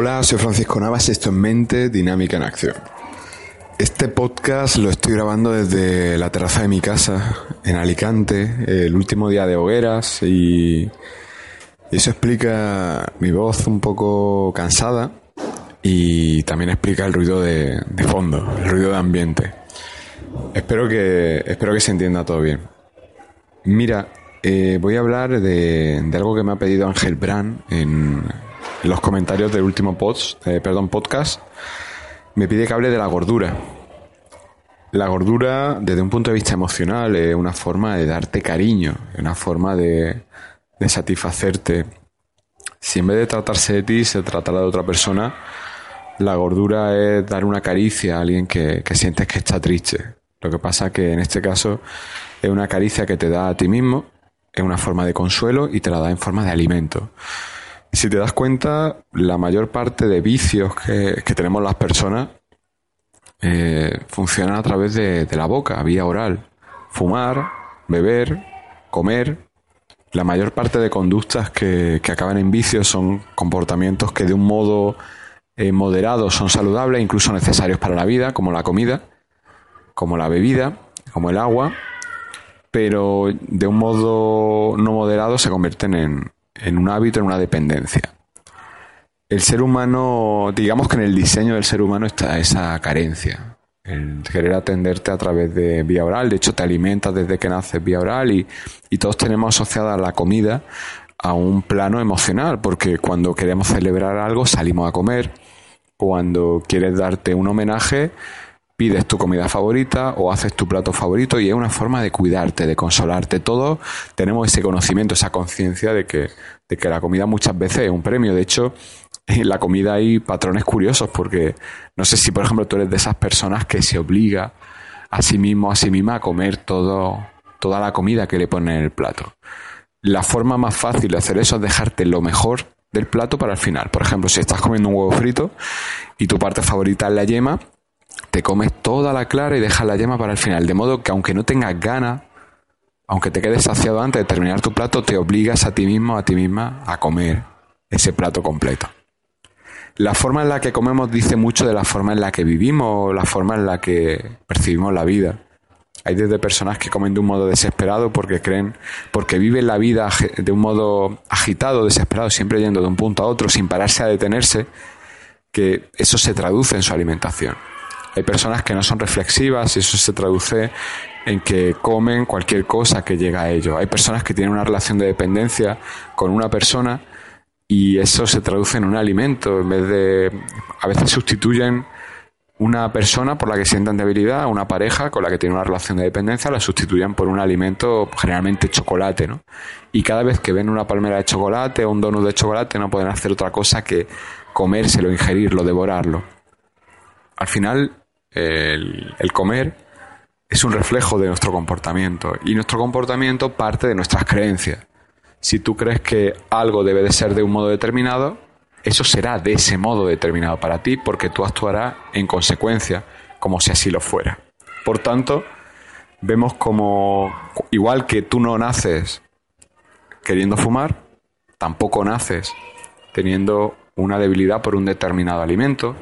[0.00, 2.76] Hola, soy Francisco Navas, esto es Mente Dinámica en Acción.
[3.80, 9.28] Este podcast lo estoy grabando desde la terraza de mi casa en Alicante, el último
[9.28, 10.88] día de hogueras y
[11.90, 15.10] eso explica mi voz un poco cansada
[15.82, 19.52] y también explica el ruido de, fondo, el ruido de ambiente.
[20.54, 22.60] Espero que, espero que se entienda todo bien.
[23.64, 24.12] Mira,
[24.44, 28.22] eh, voy a hablar de, de, algo que me ha pedido Ángel Brand en,
[28.82, 31.40] en los comentarios del último post, eh, perdón, podcast,
[32.34, 33.56] me pide que hable de la gordura.
[34.92, 39.18] La gordura, desde un punto de vista emocional, es una forma de darte cariño, es
[39.18, 40.22] una forma de,
[40.86, 41.84] satisfacerte.
[42.80, 45.34] Si en vez de tratarse de ti se tratara de otra persona,
[46.20, 50.14] la gordura es dar una caricia a alguien que, que sientes que está triste.
[50.40, 51.80] Lo que pasa que en este caso
[52.40, 54.06] es una caricia que te da a ti mismo,
[54.52, 57.10] es una forma de consuelo y te la da en forma de alimento.
[57.92, 62.28] Si te das cuenta, la mayor parte de vicios que, tenemos las personas
[63.40, 66.46] eh, funcionan a través de, la boca, vía oral.
[66.90, 67.50] Fumar,
[67.88, 68.44] beber,
[68.90, 69.48] comer.
[70.12, 74.96] La mayor parte de conductas que, acaban en vicios son comportamientos que de un modo
[75.56, 79.02] eh, moderado son saludables, incluso necesarios para la vida, como la comida,
[79.94, 80.78] como la bebida,
[81.12, 81.72] como el agua,
[82.70, 88.02] pero de un modo no moderado se convierten en, en un hábito, en una dependencia.
[89.28, 94.22] El ser humano, digamos que en el diseño del ser humano está esa carencia, el
[94.22, 98.00] querer atenderte a través de vía oral, de hecho te alimentas desde que naces vía
[98.00, 98.46] oral y,
[98.88, 100.62] y todos tenemos asociada la comida
[101.18, 105.30] a un plano emocional, porque cuando queremos celebrar algo salimos a comer,
[105.96, 108.12] cuando quieres darte un homenaje
[108.78, 112.64] pides tu comida favorita o haces tu plato favorito y es una forma de cuidarte,
[112.64, 113.40] de consolarte.
[113.40, 113.80] Todos
[114.14, 116.30] tenemos ese conocimiento, esa conciencia de que,
[116.68, 118.32] de que la comida muchas veces es un premio.
[118.36, 118.72] De hecho,
[119.26, 121.56] en la comida hay patrones curiosos porque
[121.96, 124.52] no sé si, por ejemplo, tú eres de esas personas que se obliga
[125.10, 127.26] a sí mismo, a sí misma a comer todo,
[127.58, 129.34] toda la comida que le ponen en el plato.
[130.02, 132.60] La forma más fácil de hacer eso es dejarte lo mejor
[132.92, 133.90] del plato para el final.
[133.90, 135.50] Por ejemplo, si estás comiendo un huevo frito
[136.16, 137.58] y tu parte favorita es la yema,
[138.30, 140.66] te comes toda la clara y dejas la yema para el final.
[140.66, 142.22] De modo que aunque no tengas ganas,
[143.06, 146.24] aunque te quedes saciado antes de terminar tu plato, te obligas a ti mismo, a
[146.24, 147.42] ti misma, a comer
[147.88, 148.88] ese plato completo.
[149.96, 153.12] La forma en la que comemos dice mucho de la forma en la que vivimos,
[153.14, 155.40] la forma en la que percibimos la vida.
[156.04, 158.76] Hay desde personas que comen de un modo desesperado porque creen,
[159.10, 163.26] porque viven la vida de un modo agitado, desesperado, siempre yendo de un punto a
[163.26, 164.66] otro sin pararse a detenerse,
[165.50, 167.56] que eso se traduce en su alimentación.
[168.18, 170.70] Hay personas que no son reflexivas y eso se traduce
[171.24, 173.76] en que comen cualquier cosa que llega a ellos.
[173.78, 175.78] Hay personas que tienen una relación de dependencia
[176.16, 177.00] con una persona
[177.68, 179.60] y eso se traduce en un alimento.
[179.60, 180.32] En vez de.
[180.80, 181.84] A veces sustituyen
[182.58, 185.98] una persona por la que sientan debilidad, una pareja con la que tienen una relación
[185.98, 189.42] de dependencia, la sustituyen por un alimento, generalmente chocolate, ¿no?
[189.92, 192.90] Y cada vez que ven una palmera de chocolate o un donut de chocolate, no
[192.90, 194.08] pueden hacer otra cosa que
[194.52, 196.24] comérselo, ingerirlo, devorarlo.
[197.36, 197.92] Al final,
[198.30, 199.74] el, comer
[200.48, 204.86] es un reflejo de nuestro comportamiento y nuestro comportamiento parte de nuestras creencias.
[205.40, 208.38] Si tú crees que algo debe de ser de un modo determinado,
[208.82, 213.04] eso será de ese modo determinado para ti porque tú actuarás en consecuencia
[213.38, 214.38] como si así lo fuera.
[214.84, 215.44] Por tanto,
[216.20, 217.32] vemos como
[217.70, 219.22] igual que tú no naces
[220.24, 221.02] queriendo fumar,
[221.58, 222.52] tampoco naces
[223.12, 225.96] teniendo una debilidad por un determinado alimento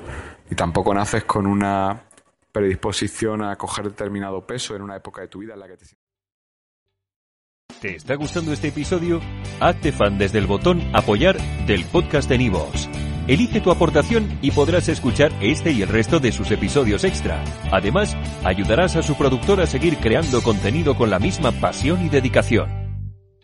[0.51, 2.03] y tampoco naces con una
[2.57, 5.85] predisposición a coger determinado peso en una época de tu vida en la que te
[7.83, 9.21] ¿Te está gustando este episodio?
[9.61, 12.89] Hazte fan desde el botón apoyar del podcast de Nivos.
[13.29, 17.45] Elige tu aportación y podrás escuchar este y el resto de sus episodios extra.
[17.71, 22.86] Además, ayudarás a su productor a seguir creando contenido con la misma pasión y dedicación.